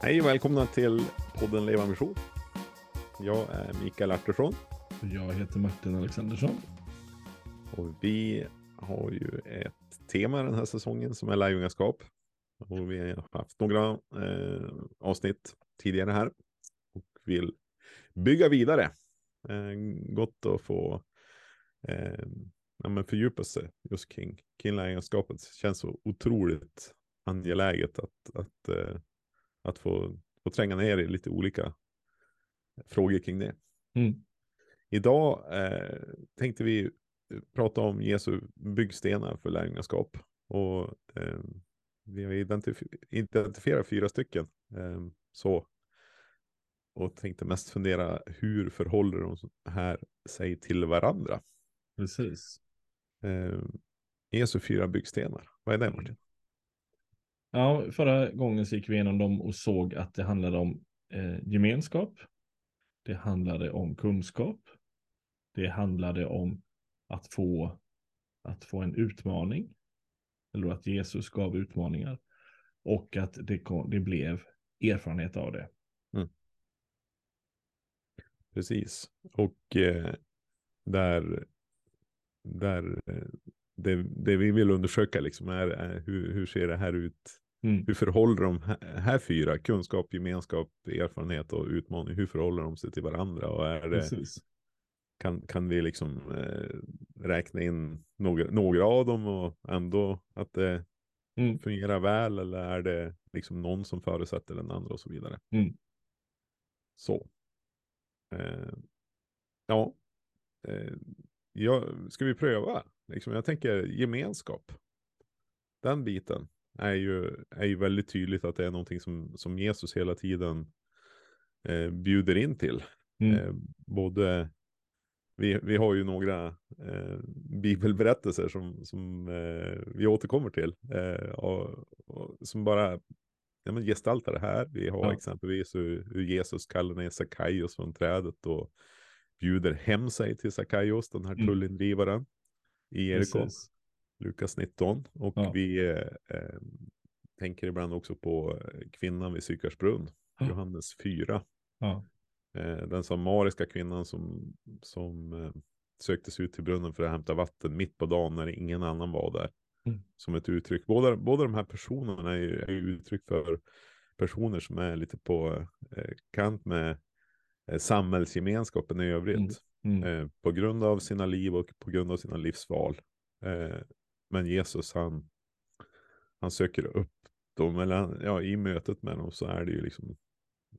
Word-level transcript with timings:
Hej 0.00 0.20
och 0.20 0.26
välkomna 0.26 0.66
till 0.66 1.00
podden 1.40 1.66
Leva 1.66 1.86
Mission. 1.86 2.14
Jag 3.20 3.50
är 3.50 3.84
Mikael 3.84 4.10
Artursson 4.10 4.54
Jag 5.02 5.34
heter 5.34 5.58
Martin 5.58 5.94
Alexandersson. 5.94 6.56
och 7.76 7.94
vi 8.00 8.46
har 8.76 9.10
ju 9.10 9.40
ett 9.46 10.08
tema 10.12 10.42
den 10.42 10.54
här 10.54 10.64
säsongen 10.64 11.14
som 11.14 11.28
är 11.28 11.36
lärjungaskap. 11.36 12.02
Och 12.58 12.92
vi 12.92 12.98
har 12.98 13.28
haft 13.32 13.60
några 13.60 13.90
eh, 13.90 14.70
avsnitt 15.00 15.54
tidigare 15.82 16.10
här 16.10 16.26
och 16.94 17.04
vill 17.24 17.52
bygga 18.14 18.48
vidare. 18.48 18.82
Eh, 19.48 19.72
gott 20.14 20.46
att 20.46 20.60
få 20.60 21.02
eh, 21.88 22.24
ja, 22.82 22.88
men 22.88 23.04
fördjupa 23.04 23.44
sig 23.44 23.70
just 23.90 24.08
kring, 24.08 24.40
kring 24.62 24.76
lärjungaskapet. 24.76 25.36
Det 25.40 25.54
känns 25.60 25.78
så 25.78 26.00
otroligt 26.04 26.94
angeläget 27.24 27.98
att, 27.98 28.34
att, 28.34 28.68
eh, 28.68 29.00
att 29.68 29.78
få, 29.78 30.18
få 30.44 30.50
tränga 30.50 30.76
ner 30.76 30.98
i 30.98 31.08
lite 31.08 31.30
olika 31.30 31.74
frågor 32.86 33.18
kring 33.18 33.38
det. 33.38 33.54
Mm. 33.94 34.24
Idag 34.90 35.44
eh, 35.50 35.98
tänkte 36.38 36.64
vi 36.64 36.90
prata 37.54 37.80
om 37.80 38.02
Jesu 38.02 38.40
byggstenar 38.54 39.36
för 39.36 39.50
lärjungaskap. 39.50 40.16
Och 40.48 40.94
eh, 41.14 41.40
vi 42.04 42.24
har 42.24 42.32
identif- 42.32 42.96
identifierat 43.10 43.86
fyra 43.86 44.08
stycken. 44.08 44.48
Eh, 44.76 45.06
så. 45.32 45.66
Och 46.94 47.16
tänkte 47.16 47.44
mest 47.44 47.70
fundera 47.70 48.22
hur 48.26 48.70
förhåller 48.70 49.20
de 49.20 49.36
här 49.64 49.98
sig 50.28 50.60
till 50.60 50.84
varandra? 50.84 51.40
Precis. 51.96 52.60
Eh, 53.22 53.62
Jesu 54.30 54.60
fyra 54.60 54.88
byggstenar. 54.88 55.48
Vad 55.64 55.74
är 55.74 55.78
det 55.78 55.96
Martin? 55.96 56.16
Ja, 57.56 57.90
förra 57.92 58.30
gången 58.30 58.66
så 58.66 58.76
gick 58.76 58.88
vi 58.88 58.94
igenom 58.94 59.18
dem 59.18 59.42
och 59.42 59.54
såg 59.54 59.94
att 59.94 60.14
det 60.14 60.22
handlade 60.22 60.58
om 60.58 60.84
eh, 61.12 61.48
gemenskap. 61.48 62.18
Det 63.02 63.14
handlade 63.14 63.70
om 63.70 63.96
kunskap. 63.96 64.60
Det 65.54 65.68
handlade 65.68 66.26
om 66.26 66.62
att 67.06 67.34
få, 67.34 67.78
att 68.42 68.64
få 68.64 68.82
en 68.82 68.94
utmaning. 68.94 69.74
Eller 70.54 70.68
att 70.68 70.86
Jesus 70.86 71.30
gav 71.30 71.56
utmaningar. 71.56 72.18
Och 72.82 73.16
att 73.16 73.38
det, 73.42 73.58
kom, 73.58 73.90
det 73.90 74.00
blev 74.00 74.42
erfarenhet 74.80 75.36
av 75.36 75.52
det. 75.52 75.68
Mm. 76.12 76.28
Precis. 78.54 79.10
Och 79.32 79.76
eh, 79.76 80.14
där, 80.84 81.46
där 82.42 83.00
eh, 83.06 83.28
det, 83.76 84.02
det 84.02 84.36
vi 84.36 84.50
vill 84.50 84.70
undersöka 84.70 85.20
liksom 85.20 85.48
är, 85.48 85.68
är 85.68 86.00
hur, 86.00 86.32
hur 86.32 86.46
ser 86.46 86.68
det 86.68 86.76
här 86.76 86.92
ut? 86.92 87.40
Mm. 87.66 87.84
Hur 87.86 87.94
förhåller 87.94 88.42
de 88.42 88.60
här, 89.00 89.18
fyra, 89.18 89.58
kunskap, 89.58 90.14
gemenskap, 90.14 90.70
erfarenhet 90.86 91.52
och 91.52 91.66
utmaning, 91.66 92.14
hur 92.14 92.26
förhåller 92.26 92.62
de 92.62 92.76
sig 92.76 92.90
till 92.90 93.02
varandra? 93.02 93.48
Och 93.48 93.66
är 93.66 93.88
det, 93.88 94.00
Precis. 94.00 94.38
kan, 95.18 95.40
kan 95.40 95.68
vi 95.68 95.82
liksom 95.82 96.32
eh, 96.32 96.78
räkna 97.20 97.62
in 97.62 98.04
några, 98.18 98.50
några 98.50 98.84
av 98.86 99.06
dem 99.06 99.26
och 99.26 99.54
ändå 99.68 100.20
att 100.34 100.52
det 100.52 100.84
Mm. 101.38 101.58
fungerar 101.58 102.00
väl? 102.00 102.38
Eller 102.38 102.58
är 102.58 102.82
det 102.82 103.14
liksom 103.32 103.62
någon 103.62 103.84
som 103.84 104.00
förutsätter 104.02 104.54
den 104.54 104.70
andra 104.70 104.92
och 104.92 105.00
så 105.00 105.10
vidare? 105.10 105.38
Mm. 105.50 105.76
Så. 106.96 107.28
Eh, 108.34 108.72
ja. 109.66 109.94
Eh, 110.68 110.92
ja, 111.52 111.84
ska 112.10 112.24
vi 112.24 112.34
pröva? 112.34 112.82
Liksom, 113.12 113.32
jag 113.32 113.44
tänker 113.44 113.82
gemenskap. 113.86 114.72
Den 115.82 116.04
biten 116.04 116.48
är 116.78 116.94
ju, 116.94 117.30
är 117.50 117.64
ju 117.64 117.76
väldigt 117.76 118.08
tydligt 118.12 118.44
att 118.44 118.56
det 118.56 118.66
är 118.66 118.70
någonting 118.70 119.00
som, 119.00 119.32
som 119.36 119.58
Jesus 119.58 119.96
hela 119.96 120.14
tiden 120.14 120.66
eh, 121.68 121.90
bjuder 121.90 122.36
in 122.36 122.58
till. 122.58 122.82
Mm. 123.20 123.34
Eh, 123.38 123.52
både, 123.86 124.50
vi, 125.36 125.58
vi 125.62 125.76
har 125.76 125.94
ju 125.94 126.04
några 126.04 126.46
eh, 126.78 127.18
bibelberättelser 127.62 128.48
som, 128.48 128.84
som 128.84 129.28
eh, 129.28 129.78
vi 129.94 130.06
återkommer 130.06 130.50
till. 130.50 130.74
Eh, 130.94 131.30
och, 131.30 131.84
och, 132.06 132.36
som 132.40 132.64
bara 132.64 133.00
ja, 133.64 133.72
men 133.72 133.84
gestaltar 133.84 134.32
det 134.32 134.38
här. 134.40 134.66
Vi 134.72 134.88
har 134.88 135.04
Ja. 135.04 135.12
exempelvis 135.12 135.74
hur, 135.74 136.08
hur 136.14 136.22
Jesus 136.22 136.66
kallar 136.66 136.94
ner 136.94 137.10
Sackaios 137.10 137.76
från 137.76 137.92
trädet 137.94 138.46
och 138.46 138.70
bjuder 139.40 139.72
hem 139.72 140.10
sig 140.10 140.36
till 140.36 140.52
Sackaios, 140.52 141.10
den 141.10 141.24
här 141.24 141.34
Mm. 141.34 141.46
tullindrivaren 141.46 142.26
i 142.90 143.02
Jeriko. 143.08 143.38
Precis. 143.38 143.70
Lukas 144.18 144.56
19. 144.56 145.04
Och 145.12 145.32
Ja. 145.36 145.50
vi 145.54 145.88
eh, 145.90 145.96
eh, 146.30 146.58
tänker 147.38 147.66
ibland 147.66 147.92
också 147.92 148.14
på 148.14 148.58
eh, 148.64 148.80
kvinnan 148.92 149.32
vid 149.32 149.42
Sykarsbrunn, 149.42 150.10
Ja. 150.40 150.48
Johannes 150.48 150.96
4. 151.02 151.42
Ja. 151.78 152.04
Eh, 152.58 152.76
den 152.76 153.04
samariska 153.04 153.66
kvinnan 153.66 154.04
som, 154.04 154.52
som 154.82 155.32
eh, 155.32 155.52
sökte 156.02 156.30
sig 156.30 156.44
ut 156.44 156.52
till 156.52 156.64
brunnen 156.64 156.92
för 156.94 157.02
att 157.02 157.10
hämta 157.10 157.34
vatten 157.34 157.76
mitt 157.76 157.98
på 157.98 158.06
dagen 158.06 158.34
när 158.36 158.46
ingen 158.46 158.82
annan 158.82 159.12
var 159.12 159.32
där. 159.32 159.50
Mm. 159.86 160.00
Som 160.16 160.34
ett 160.34 160.48
uttryck. 160.48 160.86
Båda, 160.86 161.16
båda 161.16 161.42
de 161.42 161.54
här 161.54 161.64
personerna 161.64 162.32
är 162.34 162.48
är 162.48 162.68
uttryck 162.72 163.22
för 163.28 163.60
personer 164.16 164.60
som 164.60 164.78
är 164.78 164.96
lite 164.96 165.18
på 165.18 165.66
eh, 165.96 166.10
kant 166.32 166.64
med 166.64 166.98
eh, 167.72 167.78
samhällsgemenskapen 167.78 169.00
i 169.00 169.04
övrigt. 169.04 169.62
Mm. 169.84 170.02
Eh, 170.02 170.28
på 170.42 170.52
grund 170.52 170.84
av 170.84 170.98
sina 170.98 171.26
liv 171.26 171.56
och 171.56 171.70
på 171.78 171.90
grund 171.90 172.12
av 172.12 172.16
sina 172.16 172.36
livsval. 172.36 173.00
Eh, 174.30 174.32
men 174.32 174.46
Jesus 174.46 174.94
han, 174.94 175.28
han 176.40 176.50
söker 176.50 176.96
upp 176.96 177.12
dem, 177.56 177.78
eller 177.78 177.96
han, 177.96 178.20
ja, 178.22 178.42
i 178.42 178.56
mötet 178.56 179.02
med 179.02 179.18
dem 179.18 179.30
så 179.30 179.46
är 179.46 179.64
det 179.64 179.72
ju 179.72 179.80
liksom 179.80 180.16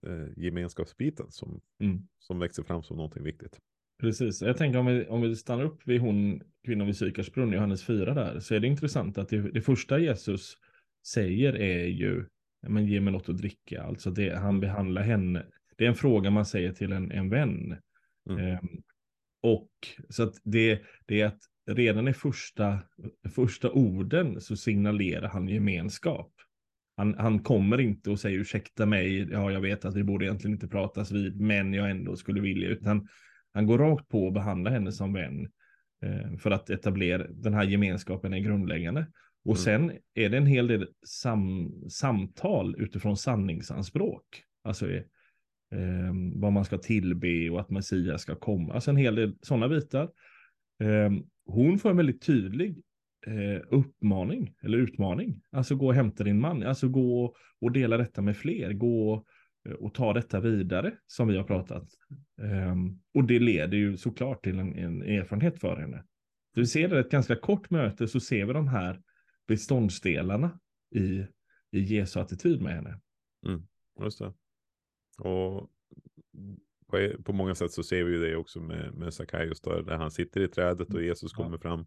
eh, 0.07 0.27
gemenskapsbiten 0.43 1.31
som, 1.31 1.61
Mm. 1.79 2.07
som 2.19 2.39
växer 2.39 2.63
fram 2.63 2.83
som 2.83 2.97
någonting 2.97 3.23
viktigt. 3.23 3.59
Precis, 3.99 4.41
jag 4.41 4.57
tänker 4.57 4.79
om 4.79 4.85
vi, 4.85 5.05
om 5.07 5.21
vi 5.21 5.35
stannar 5.35 5.63
upp 5.63 5.87
vid 5.87 6.01
hon, 6.01 6.41
kvinnan 6.65 6.87
vid 6.87 6.97
Sykarsbrunn, 6.97 7.53
Johannes 7.53 7.83
4 7.85 8.13
där, 8.13 8.39
så 8.39 8.55
är 8.55 8.59
det 8.59 8.67
intressant 8.67 9.17
att 9.17 9.29
det, 9.29 9.51
det 9.51 9.61
första 9.61 9.99
Jesus 9.99 10.57
säger 11.07 11.53
är 11.53 11.85
ju, 11.85 12.25
"Ja, 12.61 12.69
men 12.69 12.85
ge 12.85 13.01
mig 13.01 13.13
något 13.13 13.29
att 13.29 13.37
dricka, 13.37 13.83
alltså 13.83 14.11
det, 14.11 14.37
han 14.37 14.59
behandlar 14.59 15.01
henne, 15.01 15.45
det 15.77 15.85
är 15.85 15.89
en 15.89 15.95
fråga 15.95 16.29
man 16.31 16.45
säger 16.45 16.73
till 16.73 16.91
en, 16.91 17.11
en 17.11 17.29
vän. 17.29 17.77
Mm. 18.29 18.45
Ehm, 18.45 18.83
och 19.41 19.69
så 20.09 20.23
att 20.23 20.33
det, 20.43 20.81
det 21.05 21.21
är 21.21 21.25
att 21.25 21.41
redan 21.67 22.07
i 22.07 22.13
första, 22.13 22.79
första 23.35 23.71
orden 23.71 24.41
så 24.41 24.55
signalerar 24.55 25.27
han 25.27 25.47
gemenskap. 25.47 26.31
Han, 26.97 27.15
han 27.17 27.39
kommer 27.39 27.79
inte 27.79 28.09
och 28.09 28.19
säger 28.19 28.39
ursäkta 28.39 28.85
mig, 28.85 29.29
ja 29.31 29.51
jag 29.51 29.61
vet 29.61 29.85
att 29.85 29.95
vi 29.95 30.03
borde 30.03 30.25
egentligen 30.25 30.55
inte 30.55 30.67
pratas 30.67 31.11
vid, 31.11 31.41
men 31.41 31.73
jag 31.73 31.91
ändå 31.91 32.15
skulle 32.15 32.41
vilja, 32.41 32.69
utan 32.69 33.07
han 33.53 33.65
går 33.65 33.77
rakt 33.77 34.07
på 34.07 34.25
och 34.25 34.33
behandlar 34.33 34.71
henne 34.71 34.91
som 34.91 35.13
vän 35.13 35.47
eh, 36.03 36.37
för 36.37 36.51
att 36.51 36.69
etablera 36.69 37.27
den 37.29 37.53
här 37.53 37.63
gemenskapen 37.63 38.33
är 38.33 38.39
grundläggande. 38.39 39.07
Och 39.45 39.57
Mm. 39.57 39.89
sen 39.89 39.97
är 40.13 40.29
det 40.29 40.37
en 40.37 40.45
hel 40.45 40.67
del 40.67 40.87
sam, 41.05 41.73
samtal 41.89 42.75
utifrån 42.81 43.17
sanningsanspråk. 43.17 44.23
Alltså 44.63 44.89
eh, 44.89 45.03
eh, 45.73 46.13
vad 46.35 46.53
man 46.53 46.65
ska 46.65 46.77
tillbe 46.77 47.49
och 47.49 47.59
att 47.59 47.69
Messias 47.69 48.21
ska 48.21 48.35
komma. 48.35 48.73
Alltså 48.73 48.91
en 48.91 48.97
hel 48.97 49.15
del 49.15 49.35
sådana 49.41 49.67
bitar. 49.69 50.03
Eh, 50.83 51.11
hon 51.47 51.79
får 51.79 51.89
en 51.89 51.97
väldigt 51.97 52.21
tydlig 52.21 52.83
eh, 53.27 53.61
uppmaning 53.69 54.55
eller 54.61 54.77
utmaning. 54.77 55.41
Alltså 55.51 55.75
gå 55.75 55.87
och 55.87 55.93
hämta 55.93 56.23
din 56.23 56.39
man. 56.39 56.63
Alltså 56.63 56.89
gå 56.89 57.35
och 57.61 57.71
dela 57.71 57.97
detta 57.97 58.21
med 58.21 58.37
fler. 58.37 58.73
Gå 58.73 59.25
eh, 59.69 59.73
och 59.73 59.93
ta 59.93 60.13
detta 60.13 60.39
vidare 60.39 60.93
som 61.07 61.27
vi 61.27 61.37
har 61.37 61.43
pratat. 61.43 61.89
Ehm, 62.41 62.99
och 63.13 63.23
det 63.23 63.39
leder 63.39 63.77
ju 63.77 63.97
såklart 63.97 64.43
till 64.43 64.59
en, 64.59 64.75
en 64.75 65.01
erfarenhet 65.01 65.59
för 65.59 65.77
henne. 65.77 66.03
Så 66.53 66.59
vi 66.59 66.67
ser 66.67 66.87
det 66.87 66.99
ett 66.99 67.11
ganska 67.11 67.35
kort 67.35 67.69
möte 67.69 68.07
så 68.07 68.19
ser 68.19 68.45
vi 68.45 68.53
de 68.53 68.67
här 68.67 69.01
beståndsdelarna 69.47 70.59
i, 70.95 71.25
i 71.71 71.79
Jesu 71.79 72.19
attityd 72.19 72.61
med 72.61 72.75
henne. 72.75 72.99
Mm, 73.45 73.67
just 74.01 74.19
det. 74.19 74.33
Och 75.17 75.69
på, 76.91 77.23
på 77.23 77.33
många 77.33 77.55
sätt 77.55 77.71
så 77.71 77.83
ser 77.83 78.03
vi 78.03 78.11
ju 78.11 78.19
det 78.29 78.35
också 78.35 78.59
med, 78.61 78.93
med 78.93 79.13
Sackaios 79.13 79.61
då, 79.61 79.81
där 79.81 79.95
han 79.97 80.11
sitter 80.11 80.41
i 80.41 80.47
trädet 80.47 80.93
och 80.93 81.03
Jesus 81.03 81.31
Ja. 81.37 81.43
kommer 81.43 81.57
fram 81.57 81.85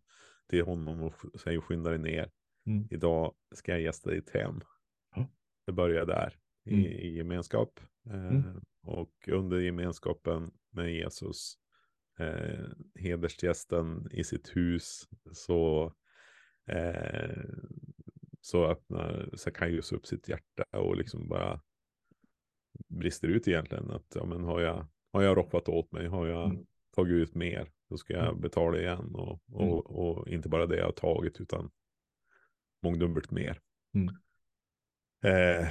till 0.49 0.65
honom 0.65 1.03
och 1.03 1.15
säger 1.41 1.61
skynda 1.61 1.91
dig 1.91 1.99
ner. 1.99 2.31
Mm. 2.67 2.89
Idag 2.91 3.35
ska 3.55 3.73
jag 3.73 3.81
gästa 3.81 4.11
ditt 4.11 4.31
hem. 4.31 4.61
Ja. 5.17 5.31
Det 5.67 5.73
börjar 5.73 6.07
där 6.07 6.37
i, 6.65 6.73
Mm. 6.75 6.87
i 6.87 7.17
gemenskap. 7.17 7.81
Eh, 8.11 8.15
Mm. 8.37 8.61
Och 8.83 9.29
under 9.29 9.59
gemenskapen 9.59 10.51
med 10.71 10.95
Jesus, 10.95 11.55
eh, 12.19 12.65
hedersgästen 12.95 14.09
i 14.13 14.25
sitt 14.25 14.57
hus, 14.57 15.09
så, 15.33 15.93
eh, 16.69 17.45
så 18.41 18.67
öppnar 18.67 19.31
Sackaios 19.37 19.93
upp 19.93 20.07
sitt 20.07 20.29
hjärta 20.29 20.65
och 20.79 20.97
liksom 20.97 21.29
bara 21.29 21.61
brister 22.89 23.29
ut 23.29 23.49
egentligen. 23.49 23.91
Att 23.91 24.07
ja, 24.15 24.25
men 24.25 24.45
har, 24.45 24.61
jag, 24.61 24.87
har 25.13 25.23
jag 25.23 25.37
rofpat 25.37 25.69
åt 25.69 25.93
mig, 25.93 26.07
har 26.07 26.27
jag 26.27 26.51
Mm. 26.51 26.67
tagit 26.97 27.13
ut 27.13 27.35
mer, 27.35 27.71
då 27.89 27.97
ska 27.97 28.13
jag 28.13 28.29
Mm. 28.29 28.41
betala 28.41 28.79
igen. 28.79 29.15
Och, 29.15 29.41
och, 29.53 29.63
Mm. 29.63 29.73
och 29.79 30.29
inte 30.29 30.49
bara 30.49 30.67
det 30.67 30.77
jag 30.77 30.85
har 30.85 30.93
tagit, 30.93 31.41
utan 31.41 31.71
mångdubbelt 32.83 33.31
mer. 33.31 33.61
Mm. 33.95 34.09
Eh, 35.25 35.69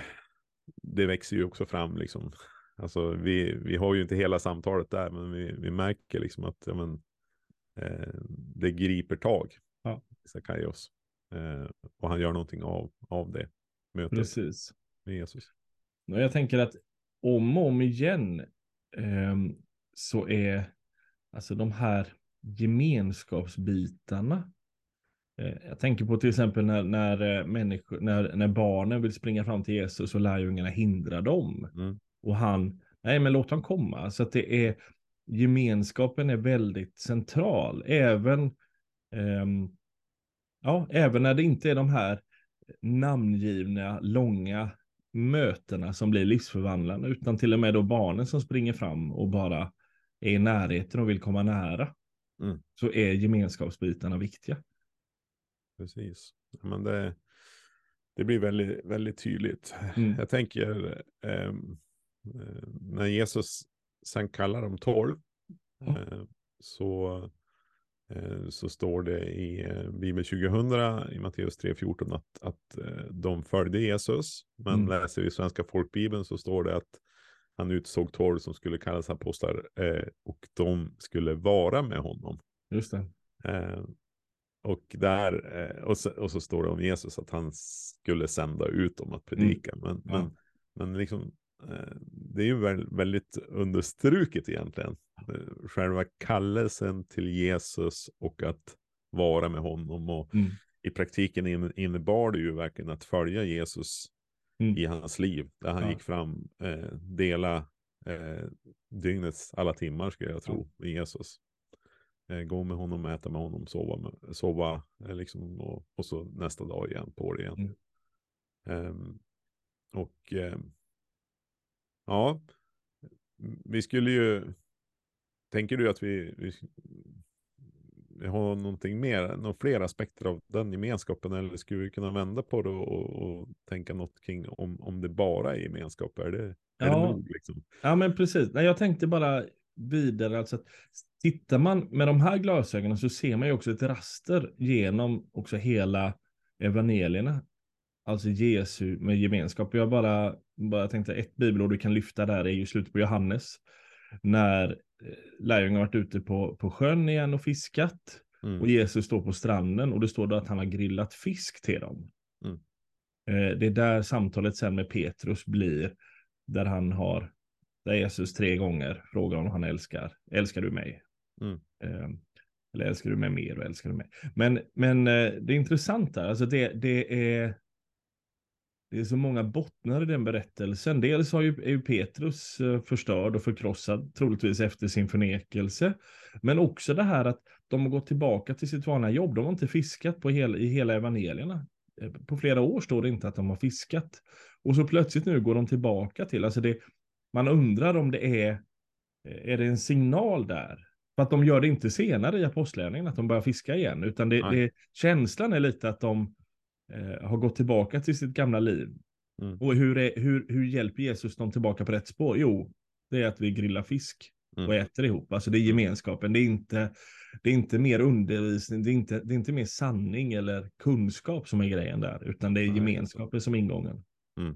det 0.83 1.05
växer 1.05 1.35
ju 1.35 1.43
också 1.43 1.65
fram 1.65 1.97
liksom. 1.97 2.31
Alltså 2.75 3.11
vi, 3.11 3.55
vi 3.63 3.75
har 3.75 3.95
ju 3.95 4.01
inte 4.01 4.15
hela 4.15 4.39
samtalet 4.39 4.89
där, 4.91 5.09
men 5.09 5.31
vi, 5.31 5.51
vi 5.51 5.71
märker 5.71 6.19
liksom 6.19 6.43
att 6.43 6.63
ja, 6.65 6.73
men, 6.73 7.01
eh, 7.79 8.13
det 8.55 8.71
griper 8.71 9.15
tag. 9.15 9.57
Ja. 9.83 10.01
Sakaios. 10.25 10.91
Eh, 11.35 11.69
och 11.97 12.09
han 12.09 12.19
gör 12.21 12.33
någonting 12.33 12.63
av, 12.63 12.91
av 13.09 13.31
det 13.31 13.49
mötet 13.93 14.17
Precis. 14.19 14.73
med 15.05 15.15
Jesus. 15.15 15.43
Och 16.11 16.21
jag 16.21 16.31
tänker 16.31 16.59
att 16.59 16.75
om 17.21 17.57
och 17.57 17.67
om 17.67 17.81
igen 17.81 18.39
eh, 18.97 19.35
så 19.93 20.29
är 20.29 20.71
alltså 21.31 21.55
de 21.55 21.71
här 21.71 22.07
gemenskapsbitarna. 22.41 24.51
Eh, 25.39 25.53
jag 25.67 25.79
tänker 25.79 26.05
på 26.05 26.17
till 26.17 26.29
exempel 26.29 26.65
när, 26.65 26.83
när, 26.83 27.39
eh, 27.39 27.45
människor, 27.45 27.99
när, 27.99 28.35
när 28.35 28.47
barnen 28.47 29.01
vill 29.01 29.13
springa 29.13 29.43
fram 29.43 29.63
till 29.63 29.73
Jesus 29.73 30.15
och 30.15 30.21
lärjungarna 30.21 30.69
hindrar 30.69 31.21
dem. 31.21 31.69
Mm. 31.75 31.99
Och 32.23 32.35
han, 32.35 32.81
nej 33.01 33.19
men 33.19 33.33
låt 33.33 33.49
dem 33.49 33.61
komma. 33.61 34.11
Så 34.11 34.23
att 34.23 34.31
det 34.31 34.67
är, 34.67 34.75
gemenskapen 35.25 36.29
är 36.29 36.37
väldigt 36.37 36.99
central. 36.99 37.83
Även, 37.87 38.55
ehm, 39.11 39.69
ja, 40.61 40.87
även 40.89 41.23
när 41.23 41.33
det 41.33 41.43
inte 41.43 41.71
är 41.71 41.75
de 41.75 41.89
här 41.89 42.21
namngivna, 42.81 43.99
långa 43.99 44.69
mötena 45.11 45.93
som 45.93 46.09
blir 46.11 46.25
livsförvandlande, 46.25 47.07
utan 47.07 47.37
till 47.37 47.53
och 47.53 47.59
med 47.59 47.73
då 47.73 47.83
barnen 47.83 48.25
som 48.25 48.41
springer 48.41 48.73
fram 48.73 49.11
och 49.11 49.29
bara 49.29 49.71
är 50.19 50.31
i 50.31 50.39
närheten 50.39 51.01
och 51.01 51.09
vill 51.09 51.19
komma 51.19 51.43
nära. 51.43 51.95
Mm. 52.41 52.59
Så 52.79 52.91
är 52.91 53.13
gemenskapsbitarna 53.13 54.17
viktiga. 54.17 54.63
Precis. 55.77 56.33
Men 56.63 56.83
det, 56.83 57.15
det 58.15 58.23
blir 58.23 58.39
väldigt, 58.39 58.85
väldigt 58.85 59.23
tydligt. 59.23 59.75
Mm. 59.95 60.15
Jag 60.17 60.29
tänker 60.29 61.01
ehm, 61.25 61.77
eh, 62.35 62.67
när 62.81 63.05
Jesus 63.05 63.61
sen 64.05 64.29
kallar 64.29 64.61
dem 64.61 64.77
tolv 64.77 65.19
Ja. 65.79 65.99
eh, 65.99 66.23
så, 66.59 67.31
så 68.49 68.69
står 68.69 69.03
det 69.03 69.25
i 69.25 69.61
eh, 69.65 69.89
Bibel 69.91 70.25
2000 70.25 71.13
i 71.13 71.19
Matteus 71.19 71.59
3.14 71.59 72.15
att, 72.15 72.41
att 72.41 72.77
eh, 72.77 73.05
de 73.11 73.43
följde 73.43 73.79
Jesus. 73.81 74.41
Men 74.57 74.73
Mm. 74.73 74.87
läser 74.87 75.21
vi 75.21 75.31
svenska 75.31 75.63
folkbibeln 75.63 76.25
så 76.25 76.37
står 76.37 76.63
det 76.63 76.75
att 76.75 76.99
han 77.57 77.71
utsåg 77.71 78.13
tolv 78.13 78.39
som 78.39 78.53
skulle 78.53 78.77
kallas 78.77 79.09
apostlar 79.09 79.69
eh, 79.79 80.07
och 80.25 80.47
de 80.53 80.95
skulle 80.97 81.33
vara 81.33 81.81
med 81.81 81.97
honom. 81.99 82.39
Just 82.71 82.91
det. 82.91 83.05
Eh, 83.43 83.83
och, 84.63 84.83
där, 84.89 85.59
eh, 85.61 85.83
och, 85.83 85.97
så, 85.97 86.09
och 86.11 86.31
så 86.31 86.41
står 86.41 86.63
det 86.63 86.69
om 86.69 86.81
Jesus 86.81 87.19
att 87.19 87.29
han 87.29 87.51
skulle 87.53 88.27
sända 88.27 88.67
ut 88.67 88.97
dem 88.97 89.13
att 89.13 89.25
predika. 89.25 89.75
Men, 89.75 89.89
Mm. 89.91 90.01
Ja. 90.05 90.17
men, 90.19 90.31
men 90.73 90.97
liksom, 90.97 91.21
eh, 91.21 91.31
det 92.01 92.41
är 92.41 92.45
ju 92.45 92.57
väl, 92.59 92.87
väldigt 92.91 93.37
understruket 93.47 94.49
egentligen. 94.49 94.97
Eh, 95.27 95.67
Själva 95.67 96.05
kallelsen 96.17 97.03
till 97.03 97.27
Jesus 97.29 98.09
och 98.19 98.43
att 98.43 98.75
vara 99.09 99.49
med 99.49 99.61
honom. 99.61 100.09
Och 100.09 100.35
Mm. 100.35 100.49
i 100.81 100.89
praktiken 100.89 101.47
in- 101.47 101.73
innebar 101.75 102.31
det 102.31 102.39
ju 102.39 102.51
verkligen 102.51 102.89
att 102.91 103.03
följa 103.03 103.43
Jesus 103.43 104.05
Mm. 104.59 104.77
i 104.77 104.85
hans 104.85 105.19
liv. 105.19 105.49
Där 105.61 105.71
han 105.73 105.83
Ja. 105.83 105.89
gick 105.89 106.01
fram, 106.01 106.49
eh, 106.63 106.93
dela 107.01 107.65
eh, 108.05 108.45
dygnets 108.89 109.53
alla 109.53 109.73
timmar 109.73 110.09
skulle 110.09 110.31
jag 110.31 110.43
tro 110.43 110.69
med 110.77 110.89
Jesus. 110.89 111.35
Eh, 112.29 112.41
gå 112.41 112.63
med 112.63 112.77
honom, 112.77 113.05
äta 113.05 113.29
med 113.29 113.41
honom, 113.41 113.67
sova, 113.67 113.97
med, 113.97 114.35
sova 114.35 114.83
eh, 115.05 115.15
liksom, 115.15 115.61
och, 115.61 115.85
och 115.95 116.05
så 116.05 116.23
nästa 116.23 116.65
dag 116.65 116.91
igen 116.91 117.13
på 117.15 117.33
det 117.33 117.41
igen. 117.41 117.75
Mm. 118.65 118.87
Ehm, 118.87 119.19
och 119.93 120.33
ehm, 120.33 120.71
ja, 122.09 122.41
vi 123.65 123.81
skulle 123.81 124.11
ju, 124.11 124.53
tänker 125.51 125.77
du 125.77 125.89
att 125.89 126.03
vi, 126.03 126.33
vi, 126.37 126.51
vi 128.19 128.27
har 128.27 128.55
någonting 128.55 128.99
mer, 128.99 129.35
några 129.37 129.55
fler 129.59 129.79
aspekter 129.81 130.25
av 130.25 130.41
den 130.47 130.71
gemenskapen 130.71 131.33
eller 131.33 131.57
skulle 131.57 131.79
vi 131.83 131.89
kunna 131.89 132.11
vända 132.11 132.43
på 132.43 132.61
det 132.61 132.69
och, 132.69 133.09
och 133.09 133.47
tänka 133.69 133.93
något 133.93 134.19
kring 134.21 134.49
om, 134.49 134.81
om 134.81 135.01
det 135.01 135.09
bara 135.09 135.55
är 135.55 135.59
gemenskap? 135.59 136.19
Är 136.19 136.31
det, 136.31 136.43
är 136.43 136.55
Ja. 136.77 136.85
det 136.85 137.13
nog 137.13 137.29
liksom? 137.29 137.63
Ja, 137.81 137.95
men 137.95 138.15
precis. 138.15 138.53
Nej, 138.53 138.65
jag 138.65 138.77
tänkte 138.77 139.07
bara 139.07 139.43
vidare, 139.75 140.37
alltså 140.37 140.55
att 140.55 140.65
tittar 141.21 141.57
man 141.57 141.79
med 141.79 142.07
de 142.07 142.21
här 142.21 142.37
glasögonen 142.37 142.97
så 142.97 143.09
ser 143.09 143.37
man 143.37 143.47
ju 143.47 143.53
också 143.53 143.71
ett 143.71 143.83
raster 143.83 144.53
genom 144.57 145.29
också 145.31 145.57
hela 145.57 146.13
evangelierna. 146.59 147.41
Alltså 148.05 148.29
Jesu 148.29 148.97
med 148.97 149.19
gemenskap. 149.19 149.73
Jag 149.73 149.89
bara, 149.89 150.35
bara 150.59 150.87
tänkte 150.87 151.13
ett 151.13 151.35
bibelord 151.35 151.69
du 151.69 151.77
kan 151.77 151.93
lyfta 151.93 152.25
där 152.25 152.45
är 152.45 152.49
ju 152.49 152.65
slutet 152.65 152.93
på 152.93 152.99
Johannes. 152.99 153.55
När 154.23 154.69
eh, 155.03 155.45
lärjungarna 155.45 155.85
varit 155.85 155.95
ute 155.95 156.19
på, 156.19 156.55
på 156.55 156.71
sjön 156.71 157.09
igen 157.09 157.33
och 157.33 157.41
fiskat. 157.41 158.21
Mm. 158.43 158.61
Och 158.61 158.67
Jesus 158.67 159.05
står 159.05 159.21
på 159.21 159.33
stranden 159.33 159.93
och 159.93 159.99
det 159.99 160.07
står 160.07 160.27
då 160.27 160.35
att 160.35 160.47
han 160.47 160.57
har 160.57 160.65
grillat 160.65 161.13
fisk 161.13 161.61
till 161.61 161.79
dem. 161.79 162.11
Mm. 162.45 162.59
Eh, 163.29 163.57
Det 163.57 163.65
är 163.65 163.71
där 163.71 164.01
samtalet 164.01 164.55
sen 164.55 164.75
med 164.75 164.89
Petrus 164.89 165.45
blir. 165.45 165.93
Där 166.47 166.65
han 166.65 166.91
har, 166.91 167.31
där 167.85 167.93
Jesus 167.93 168.33
tre 168.33 168.57
gånger 168.57 169.03
frågar 169.11 169.37
om 169.37 169.47
han 169.47 169.63
älskar. 169.63 170.13
Älskar 170.31 170.61
du 170.61 170.71
mig? 170.71 171.01
Mm. 171.41 171.59
Eh, 171.83 172.09
Eller 172.73 172.85
älskar 172.85 173.09
du 173.09 173.15
mig 173.15 173.29
mer 173.29 173.57
och 173.57 173.65
älskar 173.65 173.89
du 173.89 173.95
mig? 173.95 174.09
Men, 174.35 174.59
men 174.75 175.07
eh, 175.07 175.33
det 175.41 175.53
är 175.53 175.57
intressant 175.57 176.13
där. 176.13 176.25
Alltså 176.29 176.45
det, 176.45 176.67
det 176.73 177.33
är 177.33 177.55
det 178.91 178.99
är 178.99 179.03
så 179.03 179.17
många 179.17 179.43
bottnar 179.43 180.01
i 180.01 180.05
den 180.05 180.23
berättelsen. 180.23 181.01
Dels 181.01 181.31
har 181.31 181.41
ju, 181.41 181.55
är 181.63 181.69
ju 181.69 181.81
Petrus 181.81 182.59
eh, 182.59 182.81
förstörd 182.81 183.35
och 183.35 183.43
förkrossad, 183.43 184.13
troligtvis 184.15 184.59
efter 184.59 184.87
sin 184.87 185.07
förnekelse. 185.07 185.93
Men 186.41 186.59
också 186.59 186.93
det 186.93 187.03
här 187.03 187.25
att 187.25 187.39
de 187.67 187.81
har 187.81 187.89
gått 187.89 188.07
tillbaka 188.07 188.53
till 188.53 188.69
sitt 188.69 188.87
vanliga 188.87 189.11
jobb. 189.11 189.35
De 189.35 189.45
har 189.45 189.51
inte 189.51 189.67
fiskat 189.67 190.21
på 190.21 190.29
hel, 190.29 190.55
i 190.55 190.67
hela 190.67 190.93
evangelierna. 190.93 191.65
Eh, 192.01 192.11
På 192.11 192.37
flera 192.37 192.61
år 192.61 192.81
står 192.81 193.01
det 193.01 193.09
inte 193.09 193.27
att 193.27 193.35
de 193.35 193.49
har 193.49 193.57
fiskat. 193.57 194.09
Och 194.63 194.75
så 194.75 194.83
plötsligt 194.83 195.25
nu 195.25 195.41
går 195.41 195.55
de 195.55 195.67
tillbaka 195.67 196.25
till, 196.25 196.45
alltså 196.45 196.61
det, 196.61 196.77
man 197.33 197.47
undrar 197.47 197.97
om 197.97 198.11
det 198.11 198.41
är, 198.41 198.61
är 199.27 199.57
det 199.57 199.65
en 199.65 199.77
signal 199.77 200.47
där? 200.47 200.85
För 201.15 201.23
att 201.23 201.29
de 201.29 201.45
gör 201.45 201.61
det 201.61 201.67
inte 201.67 201.89
senare 201.89 202.39
i 202.39 202.45
apostlagärningarna, 202.45 203.09
att 203.09 203.15
de 203.15 203.27
börjar 203.27 203.41
fiska 203.41 203.75
igen, 203.75 204.03
utan 204.03 204.29
det, 204.29 204.51
det, 204.51 204.71
känslan 204.93 205.53
är 205.53 205.59
lite 205.59 205.89
att 205.89 205.99
de 205.99 206.35
eh, 206.93 207.27
har 207.29 207.37
gått 207.37 207.55
tillbaka 207.55 207.99
till 208.01 208.17
sitt 208.17 208.29
gamla 208.29 208.59
liv. 208.59 208.89
Mm. 209.41 209.57
Och 209.57 209.75
hur, 209.75 209.97
är, 209.97 210.11
hur, 210.21 210.45
hur 210.49 210.65
hjälper 210.65 211.03
Jesus 211.03 211.35
dem 211.35 211.51
tillbaka 211.51 211.85
på 211.85 211.91
rätt 211.91 212.07
spår? 212.07 212.37
Jo, 212.37 212.71
det 213.11 213.21
är 213.21 213.27
att 213.27 213.41
vi 213.41 213.51
grillar 213.51 213.83
fisk 213.83 214.31
och 214.55 214.63
Mm. 214.63 214.81
äter 214.81 215.05
ihop. 215.05 215.33
Alltså 215.33 215.51
det 215.51 215.57
är 215.57 215.61
gemenskapen. 215.61 216.33
Det 216.33 216.39
är 216.39 216.45
inte, 216.45 216.91
det 217.43 217.49
är 217.49 217.53
inte 217.53 217.79
mer 217.79 217.99
undervisning, 217.99 218.83
det 218.83 218.89
är 218.89 218.93
inte, 218.93 219.19
det 219.23 219.33
är 219.33 219.35
inte 219.35 219.51
mer 219.51 219.65
sanning 219.65 220.33
eller 220.33 220.69
kunskap 220.83 221.47
som 221.47 221.61
är 221.61 221.67
grejen 221.69 221.99
där, 221.99 222.29
utan 222.29 222.53
det 222.53 222.61
är 222.61 222.65
gemenskapen 222.65 223.41
som 223.41 223.55
är 223.55 223.59
ingången. 223.59 224.03
Mm. 224.39 224.55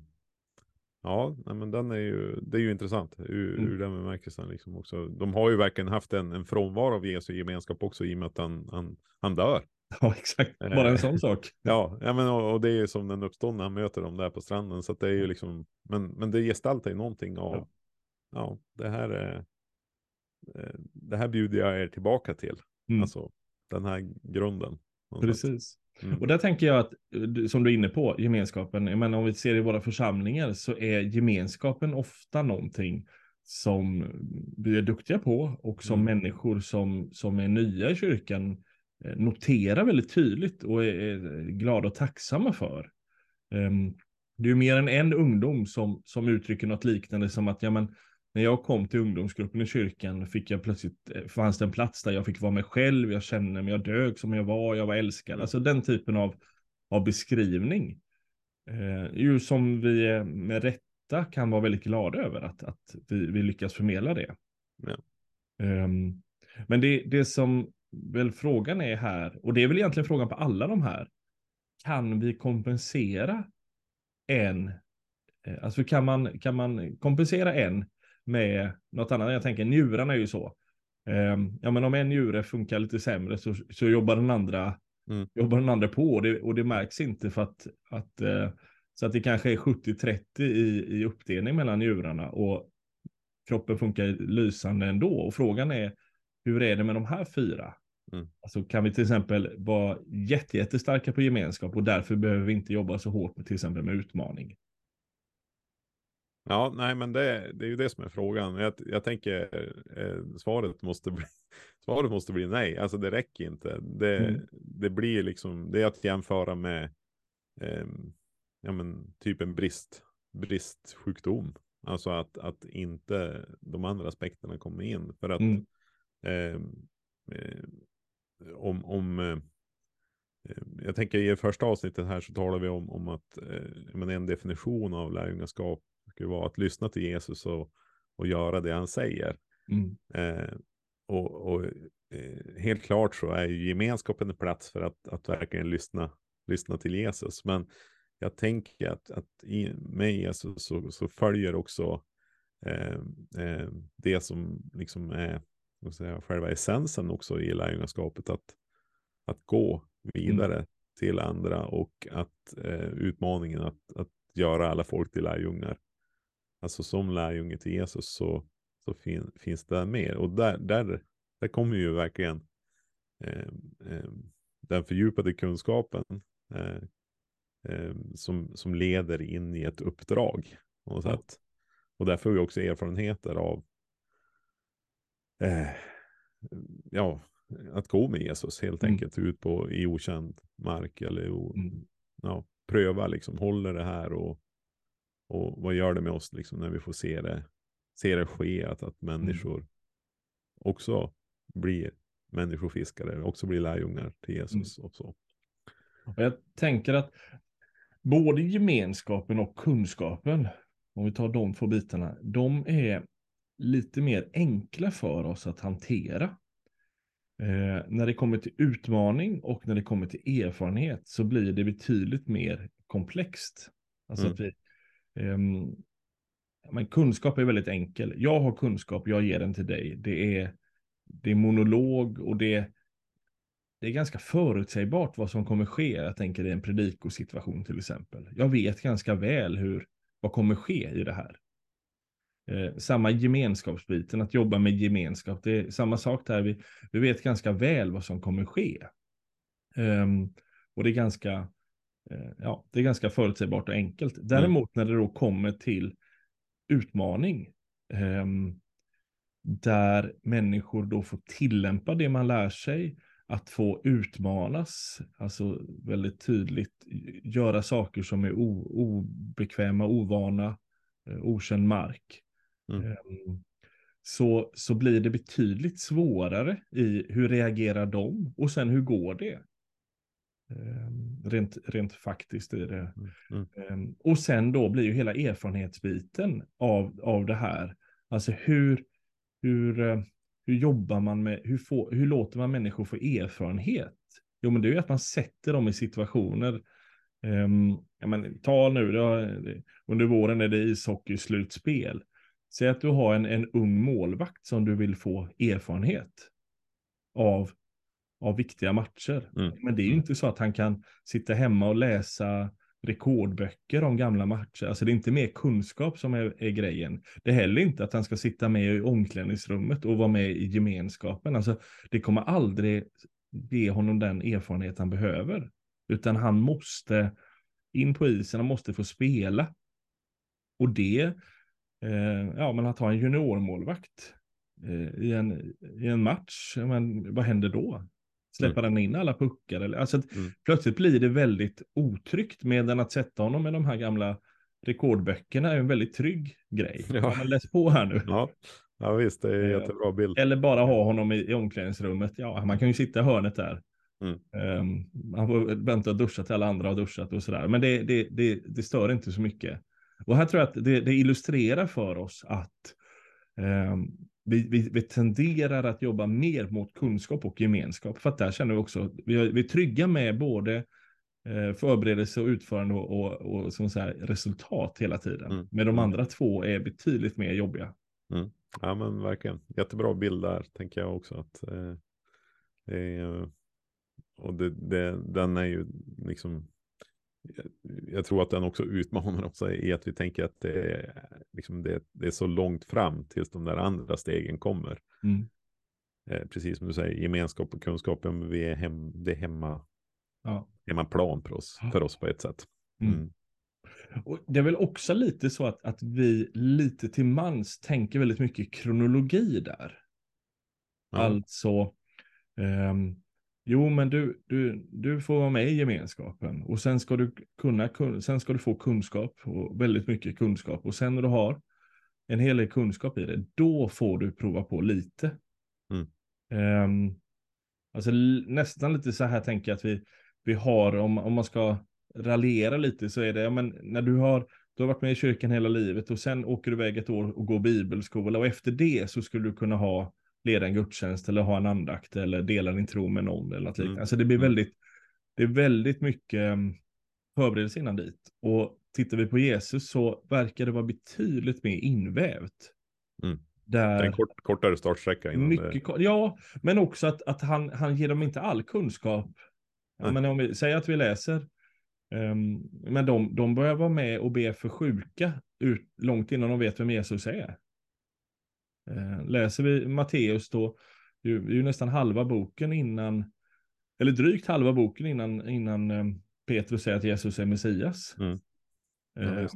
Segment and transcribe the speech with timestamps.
[1.03, 3.71] Ja, men den är ju, det är ju intressant ur, Mm.
[3.71, 4.49] ur den bemärkelsen.
[4.49, 5.07] Liksom också.
[5.07, 8.25] De har ju verkligen haft en, en frånvaro av Jesu gemenskap också i och med
[8.25, 9.63] att han, han, han dör.
[10.01, 10.61] Ja, exakt.
[10.61, 10.69] Eh.
[10.69, 11.47] Bara en sån sak.
[11.61, 14.29] Ja, ja men, och, och det är ju som den uppståndne han möter dem där
[14.29, 14.83] på stranden.
[14.83, 17.67] Så det är ju liksom, men, men det gestaltar ju någonting av, Ja.
[18.31, 19.45] ja, det här är,
[20.55, 22.55] eh, det här bjuder jag er tillbaka till.
[22.89, 23.01] Mm.
[23.01, 23.31] Alltså
[23.69, 24.79] den här grunden.
[25.21, 25.77] Precis.
[26.03, 26.17] Mm.
[26.19, 29.25] Och där tänker jag att, eh, som du är inne på, gemenskapen, jag menar om
[29.25, 33.07] vi ser i våra församlingar så är gemenskapen ofta någonting
[33.43, 34.05] som
[34.57, 36.17] vi är duktiga på och som Mm.
[36.17, 38.57] människor som, som är nya i kyrkan eh,
[39.15, 42.91] noterar väldigt tydligt och är, glada och tacksamma för.
[43.51, 43.93] Ehm,
[44.37, 47.69] Det är ju mer än en ungdom som, som uttrycker något liknande som att ja,
[47.69, 47.95] men,
[48.33, 52.03] när jag kom till ungdomsgruppen i kyrkan fick jag plötsligt, eh, fanns det en plats
[52.03, 54.85] där jag fick vara mig själv, jag kände mig, jag dög som jag var, jag
[54.85, 55.41] var älskad.
[55.41, 56.35] Alltså den typen av,
[56.89, 57.99] av beskrivning.
[58.69, 63.25] Eh, ju som vi eh, med rätta kan vara väldigt glada över att, att vi,
[63.25, 64.35] vi lyckas förmedla det.
[64.77, 64.97] Ja.
[65.65, 66.21] Ehm,
[66.67, 70.35] men det, det som väl frågan är här, och det är väl egentligen frågan på
[70.35, 71.07] alla de här,
[71.83, 73.43] kan vi kompensera
[74.27, 74.71] en
[75.47, 77.85] Eh, alltså kan man, kan man kompensera en
[78.25, 79.31] med något annat?
[79.31, 80.53] Jag tänker njurarna är ju så.
[81.07, 85.27] Eh, ja, men om en njure funkar lite sämre så, så jobbar den andra mm.
[85.33, 88.49] jobbar den andra på och det, och det märks inte för att, att eh,
[88.93, 92.69] så att det kanske är 70-30 i, i uppdelning mellan njurarna och
[93.47, 95.13] kroppen funkar lysande ändå.
[95.13, 95.93] Och frågan är,
[96.45, 97.73] hur är det med de här fyra?
[98.13, 98.27] Mm.
[98.41, 102.99] Alltså kan vi till exempel vara jättestarka på gemenskap och därför behöver vi inte jobba
[102.99, 104.55] så hårt med till exempel med utmaning.
[106.49, 108.55] Ja, nej, men det, det är ju det som är frågan.
[108.55, 109.49] Jag, jag tänker
[109.97, 111.25] eh, svaret måste bli
[111.85, 112.77] svaret måste bli nej.
[112.77, 113.79] Alltså det räcker inte.
[113.81, 114.47] Det, mm.
[114.51, 116.83] det blir liksom, det är att jämföra med
[117.61, 117.85] eh,
[118.61, 120.03] ja, men, typ en brist,
[120.33, 121.55] bristsjukdom.
[121.87, 125.13] Alltså att, att inte de andra aspekterna kommer in.
[125.19, 125.65] För att mm.
[126.25, 126.61] eh,
[127.37, 127.63] eh,
[128.55, 129.37] om, om eh,
[130.81, 134.25] jag tänker i första avsnittet här så talar vi om, om att eh, men en
[134.25, 137.71] definition av lärjungaskap skulle vara att lyssna till Jesus och,
[138.15, 139.37] och göra det han säger.
[139.71, 139.97] Mm.
[140.13, 140.55] Eh,
[141.07, 141.65] och, och
[142.13, 146.11] eh, helt klart så är ju gemenskapen en plats för att, att verkligen lyssna,
[146.47, 147.45] lyssna till Jesus.
[147.45, 147.67] Men
[148.19, 152.03] jag tänker att, att i, med Jesus så, så följer också
[152.65, 152.97] eh,
[153.37, 155.41] eh, det som liksom är
[155.91, 158.29] säga, själva essensen också i lärjungaskapet.
[158.29, 158.55] Att,
[159.25, 160.65] att gå vidare mm.
[160.99, 165.77] till andra och att eh, utmaningen att, att göra alla folk till lärjungar.
[166.61, 168.47] Alltså som lärjunge till Jesus så,
[168.85, 170.15] så fin, finns det mer.
[170.15, 171.03] Och där, där,
[171.39, 172.47] där kommer ju verkligen
[173.23, 173.47] eh,
[173.89, 174.09] eh,
[174.61, 176.03] den fördjupade kunskapen
[176.53, 176.83] eh,
[177.69, 180.57] eh, som, som leder in i ett uppdrag.
[180.85, 181.39] Och, så att,
[181.97, 183.63] och där får vi också erfarenheter av
[185.43, 185.67] eh,
[186.91, 187.21] ja,
[187.73, 188.93] att gå med Jesus helt mm.
[188.93, 191.85] enkelt ut på i okänd mark eller o, mm.
[192.21, 194.39] ja, pröva liksom, håller det här och,
[195.27, 197.43] och vad gör det med oss liksom när vi får se det,
[197.95, 199.21] se det ske, att, att mm.
[199.21, 199.67] människor mm.
[200.59, 201.13] också
[201.53, 201.91] blir
[202.31, 204.85] människofiskare, också blir lärjungar till Jesus mm.
[204.85, 205.15] och så.
[206.05, 207.11] Och jag tänker att
[208.01, 210.47] både gemenskapen och kunskapen,
[210.95, 213.05] om vi tar de två bitarna, de är
[213.63, 216.23] lite mer enkla för oss att hantera.
[217.41, 221.63] Eh, när det kommer till utmaning och när det kommer till erfarenhet så blir det
[221.63, 223.69] betydligt mer komplext.
[224.09, 224.33] Alltså mm.
[224.33, 224.53] att vi,
[225.23, 225.37] eh,
[226.71, 228.13] men kunskap är väldigt enkel.
[228.17, 229.95] Jag har kunskap, jag ger den till dig.
[229.97, 230.55] Det är,
[231.05, 232.71] det är monolog och det,
[233.81, 235.91] det är ganska förutsägbart vad som kommer ske.
[235.91, 238.29] Jag tänker i en predikosituation till exempel.
[238.35, 239.85] Jag vet ganska väl hur,
[240.19, 241.37] vad kommer ske i det här.
[242.47, 245.43] Eh, samma gemenskapsbiten, att jobba med gemenskap.
[245.43, 246.41] Det är samma sak där.
[246.41, 248.87] Vi, vi vet ganska väl vad som kommer ske.
[249.75, 250.33] Um,
[250.75, 251.39] och det är ganska,
[252.11, 254.17] uh, ja, det är ganska förutsägbart och enkelt.
[254.17, 254.27] Mm.
[254.27, 254.87] Däremot mm.
[254.87, 255.95] när det då kommer till
[256.69, 257.47] utmaning,
[257.93, 258.59] um,
[259.43, 262.97] där människor då får tillämpa det man lär sig,
[263.27, 266.83] att få utmanas, alltså väldigt tydligt
[267.23, 270.57] göra saker som är obekväma, ovana,
[271.09, 272.22] eh, okänd mark.
[272.71, 272.81] Mm.
[272.85, 273.43] Ehm,
[274.01, 279.39] så, så blir det betydligt svårare i hur reagerar de och sen hur går det?
[280.49, 282.93] Ehm, rent, rent faktiskt i det.
[282.97, 283.09] Mm.
[283.31, 283.47] Mm.
[283.55, 287.75] Ehm, och sen då blir ju hela erfarenhetsbiten av, av det här.
[288.09, 288.83] Alltså hur,
[289.41, 290.01] hur, eh,
[290.45, 293.93] hur jobbar man med, hur, får, hur låter man människor få erfarenhet?
[294.41, 296.61] Jo, men det är ju att man sätter dem i situationer.
[297.23, 299.27] Um, ja, men, ta nu, då,
[299.87, 302.03] under våren är det ishockeyslutspel.
[302.55, 306.29] Säg att du har en, en ung målvakt som du vill få erfarenhet
[307.15, 307.51] av,
[308.21, 309.29] av viktiga matcher.
[309.37, 309.53] Mm.
[309.63, 312.49] Men det är ju inte så att han kan sitta hemma och läsa
[312.87, 314.65] rekordböcker om gamla matcher.
[314.65, 317.03] Alltså det är inte mer kunskap som är, är grejen.
[317.23, 320.45] Det är heller inte att han ska sitta med i omklädningsrummet och vara med i
[320.45, 321.35] gemenskapen.
[321.35, 321.59] Alltså
[321.91, 322.83] det kommer aldrig
[323.31, 325.49] ge honom den erfarenhet han behöver.
[325.87, 327.11] Utan han måste
[327.73, 329.53] in på isen, han måste få spela.
[330.59, 331.13] Och det
[331.83, 334.13] eh, ja, men att ha en juniormålvakt
[334.63, 337.83] eh, i, en, i en match, men vad händer då?
[338.37, 338.73] Släpper mm.
[338.73, 339.61] han in alla puckar?
[339.61, 339.77] Eller?
[339.77, 340.31] Alltså mm.
[340.45, 344.17] Plötsligt blir det väldigt otryggt, medan att sätta honom med de här gamla
[344.65, 346.85] rekordböckerna är en väldigt trygg grej.
[346.93, 347.13] Ja.
[347.17, 348.01] Man läst på här nu?
[348.07, 348.29] Ja.
[348.79, 350.19] Ja visst, det är en eh, jättebra bild.
[350.19, 352.13] Eller bara ha honom i, i omklädningsrummet.
[352.15, 353.61] Ja, man kan ju sitta i hörnet där.
[354.03, 354.59] Mm.
[354.59, 357.47] Um, han får vänta och duscha till alla andra har duschat och sådär.
[357.47, 359.59] Men det, det, det, det stör inte så mycket.
[360.05, 362.75] Och här tror jag att det, det illustrerar för oss att
[363.37, 363.77] eh,
[364.25, 367.99] vi, vi, vi, tenderar att jobba mer mot kunskap och gemenskap.
[367.99, 370.55] För att där känner vi också, vi, vi är trygga med både
[371.25, 375.31] eh, förberedelse och utförande och, och, och som så här, resultat hela tiden.
[375.31, 375.47] Mm.
[375.51, 375.79] Men de Mm.
[375.79, 377.73] andra två är betydligt mer jobbiga.
[378.61, 379.39] Ja men verkligen.
[379.57, 381.15] Jättebra bild där tänker jag också.
[381.15, 381.73] Att, eh,
[382.65, 383.29] det är,
[384.17, 385.65] och det, det, den är ju
[385.97, 386.47] liksom.
[387.91, 391.63] Jag- tror att den också utmanar oss i att vi tänker att det är, liksom
[391.63, 394.79] det, det är så långt fram tills de där andra stegen kommer.
[395.03, 395.29] Mm.
[396.11, 399.65] Eh, precis som du säger, gemenskap och kunskap, vi är hem, det är hemma,
[400.23, 400.47] Ja.
[400.67, 402.43] hemmaplan för oss, för oss på ett sätt.
[402.81, 402.93] Mm.
[402.93, 403.13] Mm.
[404.05, 408.19] Och det är väl också lite så att, att vi lite till mans tänker väldigt
[408.19, 409.79] mycket kronologi där.
[410.91, 410.97] Ja.
[410.97, 411.73] Alltså,
[412.37, 413.02] ehm,
[413.45, 417.67] jo men du, du, du får vara med i gemenskapen och sen ska du kunna,
[417.67, 421.41] kun- sen ska du få kunskap och väldigt mycket kunskap och sen när du har
[422.07, 425.17] en hel del kunskap i det, då får du prova på lite.
[425.71, 425.87] Mm.
[426.31, 426.95] Ehm,
[427.73, 427.91] alltså
[428.27, 429.81] nästan lite så här tänker jag att vi,
[430.23, 431.57] vi har, om, om man ska
[431.95, 434.95] raljera lite så är det, ja, men när du har, du har varit med i
[434.95, 438.51] kyrkan hela livet och sen åker du iväg ett år och går bibelskola och efter
[438.51, 439.93] det så skulle du kunna ha,
[440.23, 443.57] leda en gudstjänst eller ha en andakt eller dela din tro med någon eller något
[443.57, 443.65] Mm.
[443.67, 443.81] liknande.
[443.81, 444.25] Alltså det blir Mm.
[444.27, 444.53] väldigt,
[445.17, 446.55] det är väldigt mycket um,
[447.15, 447.99] förberedelse innan dit.
[448.21, 452.51] Och tittar vi på Jesus så verkar det vara betydligt mer invävt.
[453.03, 453.19] Mm.
[453.45, 453.83] Där...
[453.83, 457.87] En kort, kortare startsträcka innan Mycket, det, ja, men också att, att han, han ger
[457.87, 459.11] dem inte all kunskap.
[459.79, 459.93] Nej.
[459.93, 461.27] men om vi säger att vi läser,
[461.95, 466.39] ehm, men de, de börjar vara med och be för sjuka ut, långt innan de
[466.39, 467.37] vet vem Jesus är.
[468.71, 470.55] Eh, läser vi Matteus då,
[471.03, 473.11] det är ju, nästan halva boken innan,
[473.79, 477.95] eller drygt halva boken innan, innan ehm, Petrus säger att Jesus är Messias.
[477.99, 478.19] Mm.
[478.95, 479.35] Ja, just.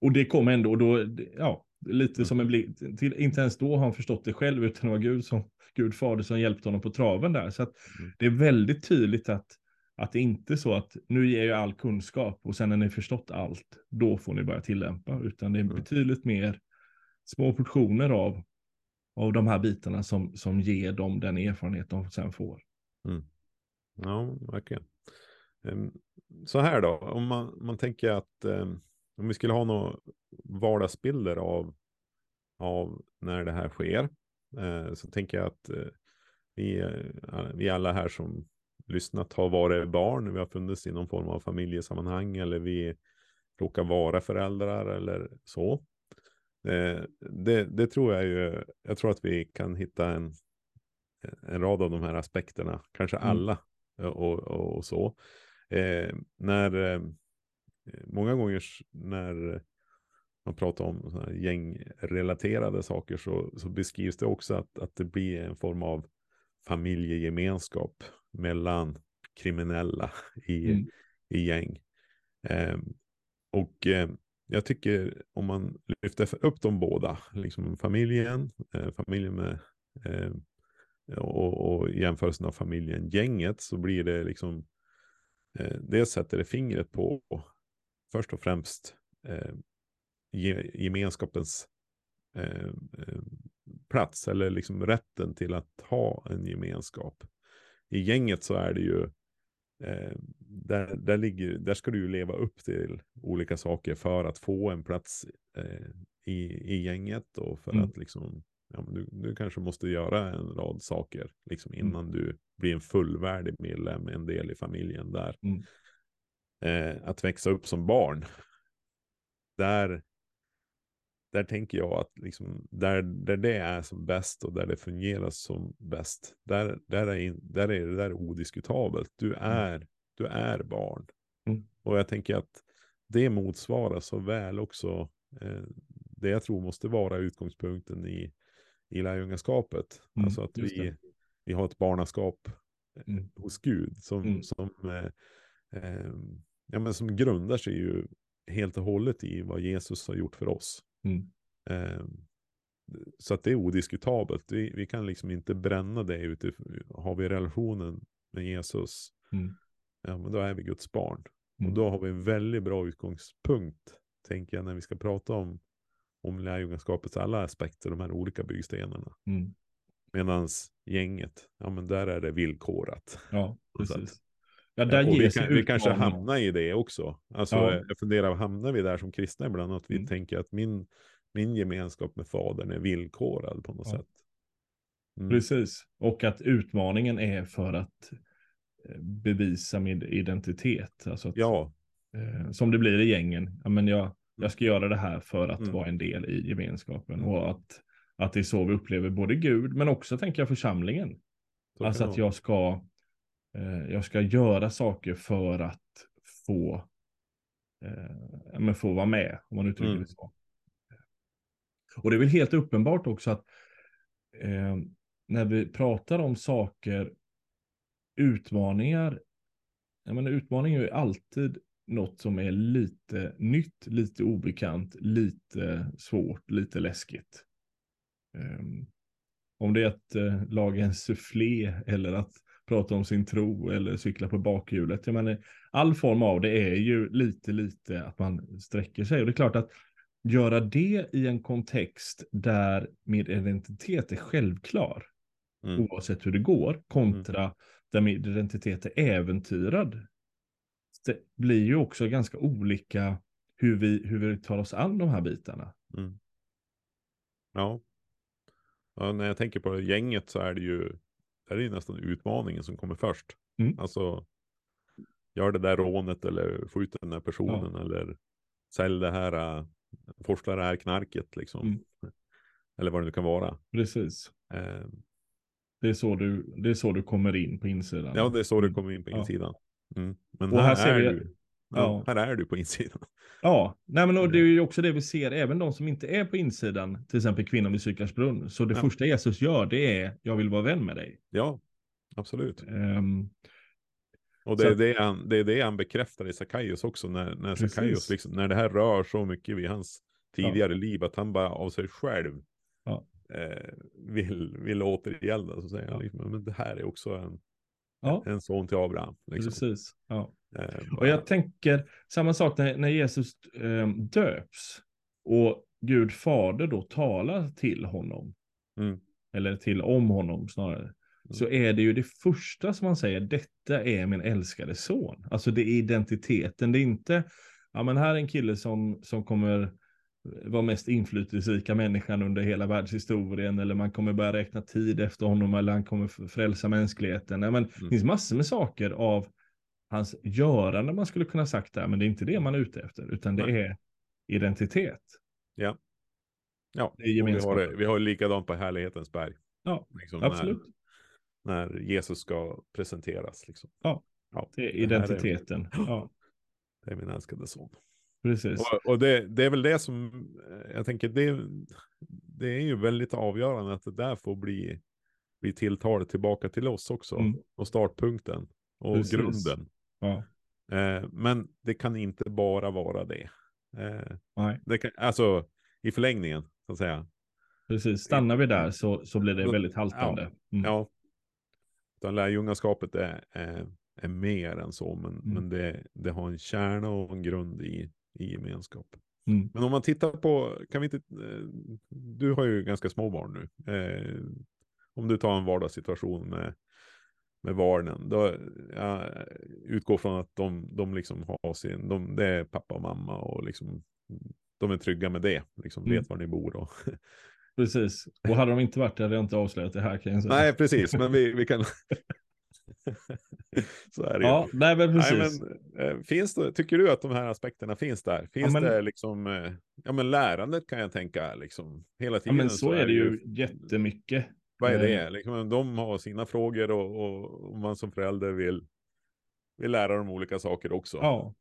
[0.00, 1.06] och det kom ändå, och då,
[1.38, 2.26] ja, lite Mm.
[2.26, 5.02] som en blick, till, inte ens då har han förstått det själv, utan det var
[5.02, 7.50] Gud som, Gud fader som hjälpte honom på traven där.
[7.50, 7.74] Så Mm.
[8.18, 9.46] det är väldigt tydligt att,
[9.96, 12.88] att det inte är så att nu ger jag all kunskap och sen när ni
[12.90, 15.76] förstått allt, då får ni börja tillämpa, utan det är Mm.
[15.76, 16.60] betydligt mer
[17.26, 18.42] små portioner av,
[19.16, 22.62] av de här bitarna som, som ger dem den erfarenhet de sen får.
[23.08, 23.22] Mm.
[23.94, 24.84] Ja, verkligen.
[25.68, 25.92] Ehm,
[26.46, 28.80] så här då, om man, man tänker att ehm,
[29.16, 29.96] om vi skulle ha några
[30.44, 31.74] vardagsbilder av,
[32.58, 34.08] av när det här sker,
[34.58, 35.88] eh, så tänker jag att eh,
[36.54, 38.48] vi, eh, vi alla här som
[38.86, 42.96] lyssnat har varit barn, vi har funnits i någon form av familjesammanhang eller vi
[43.60, 45.84] råkar vara föräldrar eller så.
[46.66, 50.32] Eh, Det, det tror jag ju, jag tror att vi kan hitta en,
[51.48, 53.28] en rad av de här aspekterna, kanske Mm.
[53.28, 53.58] alla
[53.98, 55.16] och, och, och så.
[55.70, 57.00] Eh, när, eh,
[58.06, 59.62] många gånger när
[60.44, 65.56] man pratar om gängrelaterade saker så, så beskrivs det också att, att det blir en
[65.56, 66.06] form av
[66.66, 68.98] familjegemenskap mellan
[69.34, 70.12] kriminella
[70.46, 70.88] i, Mm.
[71.28, 71.78] i gäng.
[72.48, 72.76] Eh,
[73.52, 74.08] och eh,
[74.46, 79.58] jag tycker om man lyfter upp de båda, liksom familjen, eh, familjen med
[80.04, 80.32] eh,
[81.18, 84.66] och, och jämförelsen av familjen, gänget, så blir det liksom,
[85.58, 87.22] eh, det sätter det fingret på
[88.12, 88.96] först och främst
[89.28, 89.54] eh,
[90.74, 91.68] gemenskapens
[92.36, 92.66] eh,
[92.98, 93.20] eh,
[93.88, 97.24] plats, eller liksom rätten till att ha en gemenskap.
[97.90, 99.02] I gänget så är det ju,
[99.84, 100.16] eh,
[100.64, 104.70] där, där, ligger, där ska du ju leva upp till olika saker för att få
[104.70, 105.86] en plats eh,
[106.24, 106.42] i,
[106.74, 107.84] i gänget och för Mm.
[107.84, 111.86] att liksom ja, du, du kanske måste göra en rad saker liksom Mm.
[111.86, 115.36] innan du blir en fullvärdig medlem, en del i familjen där.
[115.42, 115.62] Mm.
[116.60, 118.24] Eh, att växa upp som barn,
[119.56, 120.02] där,
[121.32, 125.30] där tänker jag att liksom, där, där det är som bäst och där det fungerar
[125.30, 129.12] som bäst, där, där, är, in, där är det där odiskutabelt.
[129.16, 129.86] Du är,
[130.16, 131.06] du är barn.
[131.46, 131.64] Mm.
[131.82, 132.62] Och jag tänker att
[133.08, 135.08] det motsvarar så väl också
[135.40, 135.62] eh,
[136.16, 138.32] det jag tror måste vara utgångspunkten i,
[138.88, 140.00] i lärjungaskapet.
[140.16, 140.94] Mm, alltså att vi,
[141.44, 142.52] vi har ett barnaskap eh,
[143.06, 143.28] Mm.
[143.36, 144.42] hos Gud som, Mm.
[144.42, 145.10] som, eh,
[145.82, 146.12] eh,
[146.66, 148.06] ja, men som grundar sig ju
[148.46, 150.82] helt och hållet i vad Jesus har gjort för oss.
[151.04, 151.30] Mm.
[151.70, 152.04] Eh,
[153.18, 154.52] så att det är odiskutabelt.
[154.52, 159.54] Vi, vi kan liksom inte bränna det utifrån, har vi relationen med Jesus, Mm.
[160.06, 161.24] Ja men då är vi Guds barn.
[161.60, 161.70] Mm.
[161.70, 163.94] Och då har vi en väldigt bra utgångspunkt,
[164.28, 165.60] tänker jag, när vi ska prata om,
[166.22, 169.12] om lärjungaskapets alla aspekter, de här olika byggstenarna.
[169.26, 169.54] Mm.
[170.12, 170.48] Medan
[170.86, 173.18] gänget, ja men där är det villkorat.
[173.32, 174.22] Ja, precis.
[174.74, 177.20] Ja, där och vi, kan, vi kanske hamnar i det också.
[177.34, 177.82] Alltså, Ja.
[177.88, 179.72] Jag funderar, hamnar vi där som kristna ibland?
[179.72, 180.06] Att vi Mm.
[180.06, 180.86] tänker att min,
[181.34, 183.98] min gemenskap med fadern är villkorad på något Ja.
[183.98, 184.06] sätt.
[185.20, 185.30] Mm.
[185.30, 185.82] Precis.
[185.98, 188.10] Och att utmaningen är för att
[188.98, 191.06] bevisa min identitet.
[191.06, 191.72] Alltså att, Ja,
[192.16, 193.60] eh, som det blir i gängen.
[193.64, 195.72] Ja, men jag, jag ska göra det här för att Mm.
[195.72, 197.14] vara en del i gemenskapen.
[197.14, 197.28] Mm.
[197.28, 197.80] Och att,
[198.16, 201.20] att det är så vi upplever både Gud, men också tänker jag församlingen.
[201.78, 202.84] så alltså att jag ska,
[203.58, 205.80] eh, jag ska göra saker för att
[206.46, 206.74] få,
[207.84, 210.02] eh, men få vara med, om man uttrycker Mm.
[210.02, 210.32] det så.
[212.02, 213.44] Och det är väl helt uppenbart också att
[214.40, 214.76] eh,
[215.28, 217.12] när vi pratar om saker,
[218.16, 219.20] utmaningar,
[220.04, 226.50] jag menar utmaning är ju alltid något som är lite nytt, lite obekant, lite svårt,
[226.50, 227.44] lite läskigt.
[228.38, 228.86] Ehm,
[229.58, 232.32] om det är att eh, laga en soufflé eller att
[232.68, 235.06] prata om sin tro eller cykla på bakhjulet.
[235.06, 235.38] Jag menar,
[235.70, 239.20] all form av det är ju lite, lite att man sträcker sig.
[239.20, 239.70] Och det är klart att
[240.28, 245.02] göra det i en kontext där min identitet är självklar,
[245.64, 245.80] Mm.
[245.80, 247.54] oavsett hur det går, kontra
[247.96, 250.06] där min identitet är äventyrad.
[251.04, 253.18] Det blir ju också ganska olika
[253.56, 255.74] hur vi, hur vi tar oss an de här bitarna.
[255.96, 256.18] Mm.
[257.52, 257.80] Ja.
[258.94, 259.12] ja.
[259.12, 260.92] När jag tänker på gänget så är det ju,
[261.48, 263.36] det är ju nästan utmaningen som kommer först.
[263.58, 263.78] Mm.
[263.78, 264.26] Alltså,
[265.34, 268.16] gör det där rånet eller skjut den där personen eller
[268.74, 269.66] sälj det här, uh,
[270.24, 271.66] forsla det här knarket liksom.
[271.66, 272.12] Mm.
[272.78, 273.58] Eller vad det nu kan vara.
[273.72, 274.32] Precis.
[274.54, 274.86] Eh,
[275.86, 278.12] Det är så du, det är så du kommer in på insidan.
[278.16, 278.74] ja, det är så det Mm.
[278.74, 279.18] kommer in på Ja.
[279.18, 279.54] insidan.
[279.96, 280.16] Mm.
[280.38, 281.34] Men här, här ser är vi- du,
[281.70, 282.14] ja, ja.
[282.14, 282.98] här är du på insidan.
[283.42, 286.06] Ja, nej men och det är ju också det vi ser, även de som inte
[286.06, 288.50] är på insidan, till exempel kvinnan vid Sykarsbrunn.
[288.50, 288.80] Så det Ja.
[288.80, 291.20] första Jesus gör, det är, jag vill vara vän med dig.
[291.30, 291.60] Ja,
[292.16, 292.62] absolut.
[292.62, 293.28] Ehm,
[294.44, 297.34] Och det är att- det, han, det är det han bekräftar i Sackaios också, när,
[297.34, 300.00] när liksom, när det här rör så mycket vid hans
[300.36, 302.42] tidigare liv, att han bara av sig själv Ja.
[303.34, 307.38] Eh, vill, vill återgälda, så säger han liksom, men det här är också en,
[308.02, 309.16] ja, en son till Abraham.
[309.26, 309.50] Liksom.
[309.50, 309.92] precis.
[310.08, 310.32] Ja.
[310.58, 314.80] Eh, Och jag tänker samma sak när, när Jesus ehm, döps
[315.24, 318.34] och Gud fader då talar till honom,
[318.80, 319.00] mm,
[319.32, 320.92] eller till om honom snarare,
[321.30, 325.24] så är det ju det första som man säger, detta är min älskade son.
[325.30, 327.24] Alltså det är identiteten, det är inte,
[327.72, 329.72] ja men här är en kille som, som kommer
[330.44, 335.54] vara mest inflytelserika människan under hela världshistorien, eller man kommer börja räkna tid efter honom,
[335.54, 337.40] eller han kommer frälsa mänskligheten.
[337.40, 337.90] Nej, men det Mm.
[337.90, 339.26] finns massor med saker av
[339.88, 342.80] hans görande man skulle kunna sagt där, men det är inte det man är ute
[342.80, 343.60] efter, utan det Nej.
[343.62, 343.76] är
[344.28, 345.00] identitet.
[345.54, 345.78] ja,
[346.98, 349.34] Det är och vi har, det, vi har likadant på härlighetens berg.
[349.62, 350.62] Ja, liksom, Absolut.
[351.44, 353.44] När, när Jesus ska presenteras.
[353.48, 353.70] Liksom.
[353.82, 355.68] Ja, ja det är här är- identiteten.
[355.72, 356.10] Ja,
[356.84, 357.68] Det är min älskade son.
[358.30, 358.60] Precis.
[358.60, 360.06] Och, och det, det är väl det som,
[360.50, 361.46] eh, jag tänker, det,
[362.38, 364.80] det är ju väldigt avgörande att det där får bli,
[365.40, 367.16] bli tilltalet tillbaka till oss också.
[367.16, 367.34] Mm.
[367.56, 369.12] Och startpunkten och Precis.
[369.12, 369.68] grunden.
[370.00, 370.22] Ja,
[370.72, 373.30] Eh, men det kan inte bara vara det.
[373.78, 374.60] Eh, nej.
[374.66, 375.46] det kan, alltså
[375.82, 377.06] i förlängningen, så att säga.
[377.68, 380.22] Precis, stannar vi där så, så blir det väldigt haltande.
[380.22, 380.64] Mm.
[380.64, 380.88] Ja.
[381.96, 383.66] Utan lärjungaskapet är, är,
[384.02, 385.34] är mer än så, men, Mm.
[385.34, 388.86] men det, det har en kärna och en grund i, i gemenskap.
[389.26, 389.50] Mm.
[389.54, 391.44] Men om man tittar på, kan vi inte, eh,
[391.88, 393.48] du har ju ganska små barn nu.
[393.72, 394.20] Eh,
[394.94, 396.54] om du tar en vardagssituation med,
[397.42, 398.34] med barnen, då
[398.74, 399.10] jag
[399.64, 403.44] utgår från att de, de liksom har sin, de, det är pappa och mamma och
[403.44, 403.82] liksom,
[404.60, 405.96] de är trygga med det, liksom Mm.
[405.96, 406.70] vet var ni bor och
[407.56, 408.04] Precis.
[408.28, 410.34] Och hade de inte varit det hade jag inte avslöjat det här kan jag säga.
[410.34, 411.64] Nej, precis, men vi, vi kan...
[413.90, 414.30] så är det ju.
[414.30, 415.18] Ja, nej men precis.
[415.18, 415.58] Nej, men,
[416.08, 418.28] finns det, tycker du att de här aspekterna finns där?
[418.32, 419.52] Finns men- det liksom, eh,
[419.84, 422.36] ja men lärandet kan jag tänka liksom hela ja, tiden.
[422.36, 424.26] men så är det ju jättemycket.
[424.58, 425.10] Vad är Eh, det?
[425.10, 428.66] Liksom, de har sina frågor och, och, och man som förälder vill,
[429.58, 430.96] vill lära dem olika saker också.
[430.96, 431.34] Ja.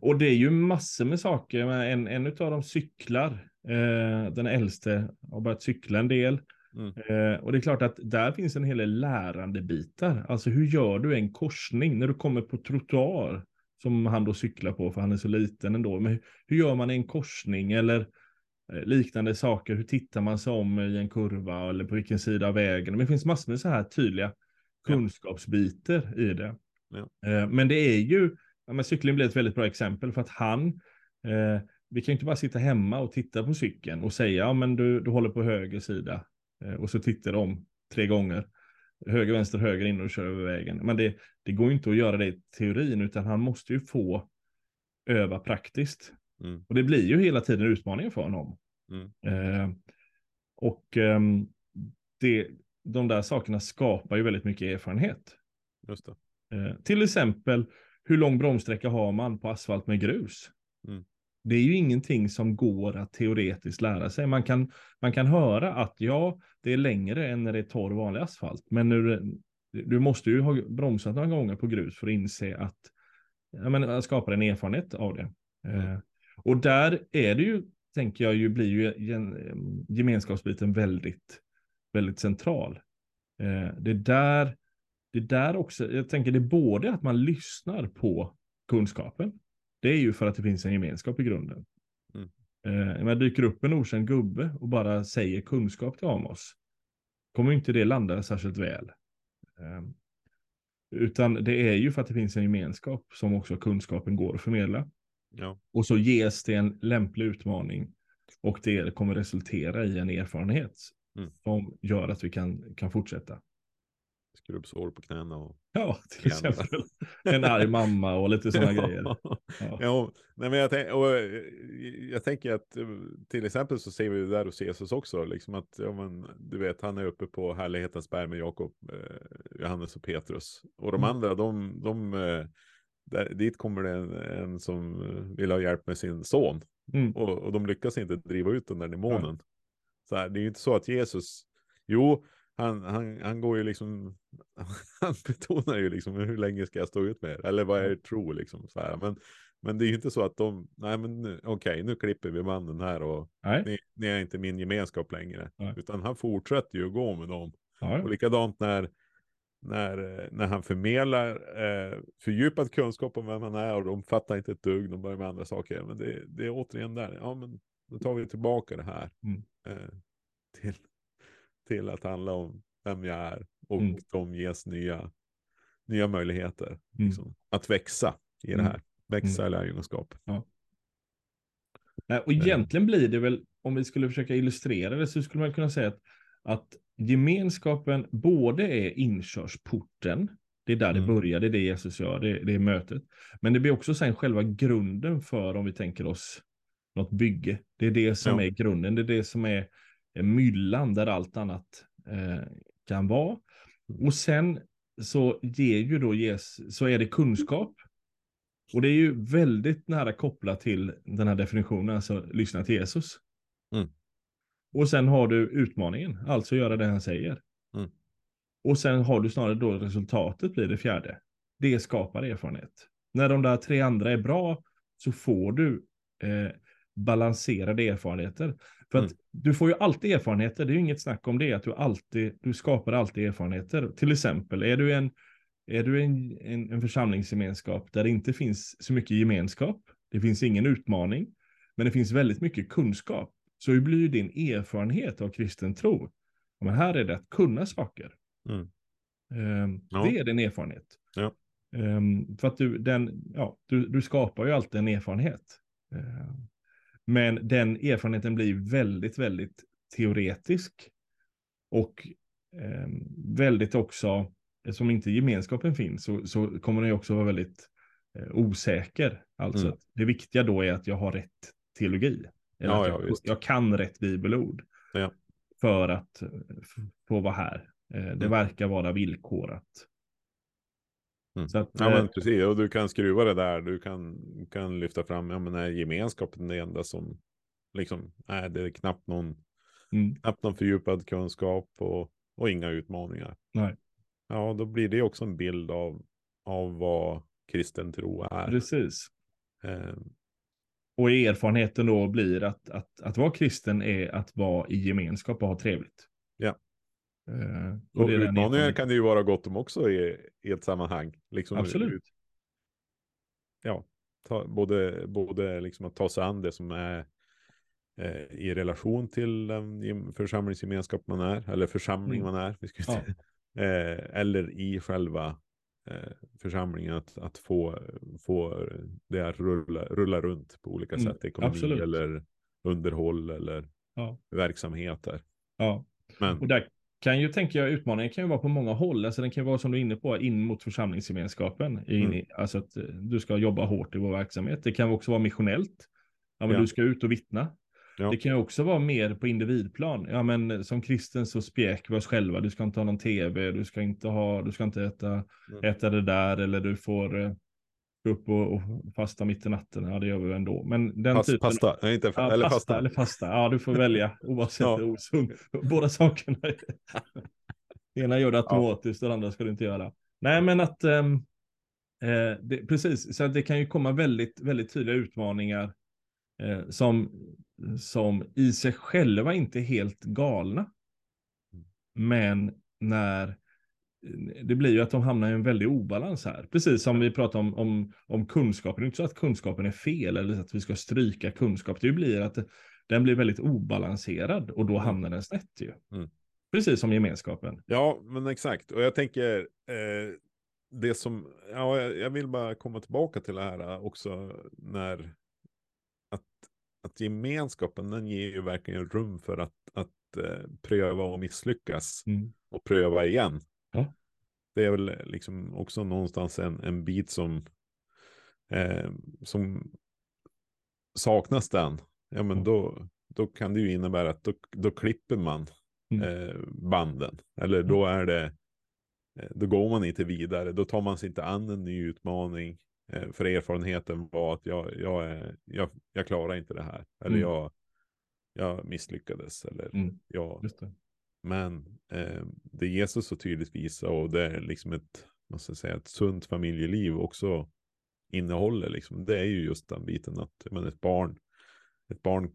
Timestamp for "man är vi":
322.32-322.68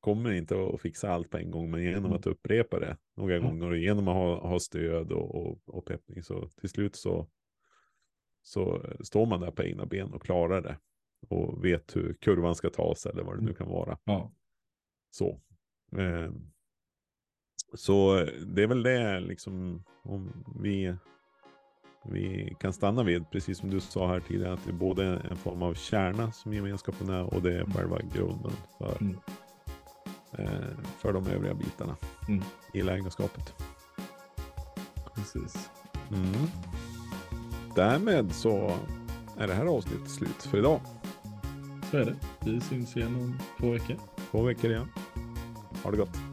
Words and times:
kommer 0.00 0.32
inte 0.32 0.54
att 0.74 0.80
fixa 0.80 1.08
allt 1.08 1.30
på 1.30 1.38
en 1.38 1.50
gång, 1.50 1.70
men 1.70 1.82
genom 1.82 2.04
mm. 2.04 2.12
att 2.12 2.26
upprepa 2.26 2.80
det 2.80 2.96
några 3.16 3.36
mm. 3.36 3.48
gånger 3.48 3.70
och 3.70 3.78
genom 3.78 4.08
att 4.08 4.14
ha, 4.14 4.48
ha 4.48 4.60
stöd 4.60 5.12
och, 5.12 5.34
och, 5.34 5.60
och 5.66 5.86
peppning 5.86 6.22
så 6.22 6.48
till 6.48 6.68
slut 6.68 6.96
så, 6.96 7.28
så 8.42 8.86
står 9.04 9.26
man 9.26 9.40
där 9.40 9.50
på 9.50 9.62
egna 9.62 9.86
ben 9.86 10.12
och 10.12 10.22
klarar 10.22 10.62
det 10.62 10.78
och 11.28 11.64
vet 11.64 11.96
hur 11.96 12.14
kurvan 12.14 12.54
ska 12.54 12.70
tas 12.70 13.06
eller 13.06 13.22
vad 13.22 13.34
det 13.36 13.40
nu 13.40 13.50
mm. 13.50 13.54
kan 13.54 13.68
vara. 13.68 13.98
Ja. 14.04 14.32
Så. 15.10 15.40
Eh, 15.96 16.32
så 17.74 18.26
det 18.46 18.62
är 18.62 18.66
väl 18.66 18.82
det 18.82 19.20
liksom 19.20 19.82
om 20.02 20.44
vi, 20.60 20.94
vi 22.04 22.54
kan 22.60 22.72
stanna 22.72 23.02
vid, 23.02 23.30
precis 23.30 23.58
som 23.58 23.70
du 23.70 23.80
sa 23.80 24.08
här 24.08 24.20
tidigare, 24.20 24.52
att 24.52 24.64
det 24.64 24.70
är 24.70 24.74
både 24.74 25.22
en 25.30 25.36
form 25.36 25.62
av 25.62 25.74
kärna 25.74 26.32
som 26.32 26.54
gemenskapen 26.54 27.08
är 27.08 27.34
och 27.34 27.42
det 27.42 27.52
är 27.52 27.60
mm. 27.60 27.72
själva 27.72 27.98
grunden 28.14 28.52
för, 28.78 28.96
mm. 29.00 29.16
eh, 30.32 30.76
för 30.98 31.12
de 31.12 31.26
övriga 31.26 31.54
bitarna 31.54 31.96
mm. 32.28 32.44
i 32.74 32.82
lägenskapet. 32.82 33.54
Precis. 35.14 35.70
Mm. 36.10 36.48
Därmed 37.74 38.32
så 38.32 38.76
är 39.38 39.46
det 39.46 39.54
här 39.54 39.66
avsnittet 39.66 40.10
slut 40.10 40.42
för 40.42 40.58
idag. 40.58 40.80
Så 41.90 41.96
är 41.96 42.04
det. 42.04 42.16
Vi 42.44 42.60
syns 42.60 42.96
igen 42.96 43.16
om 43.16 43.38
två 43.60 43.70
veckor. 43.70 43.96
Två 44.30 44.42
veckor 44.42 44.70
igen. 44.70 44.88
Ha 45.82 45.90
det 45.90 45.96
gott. 45.96 46.31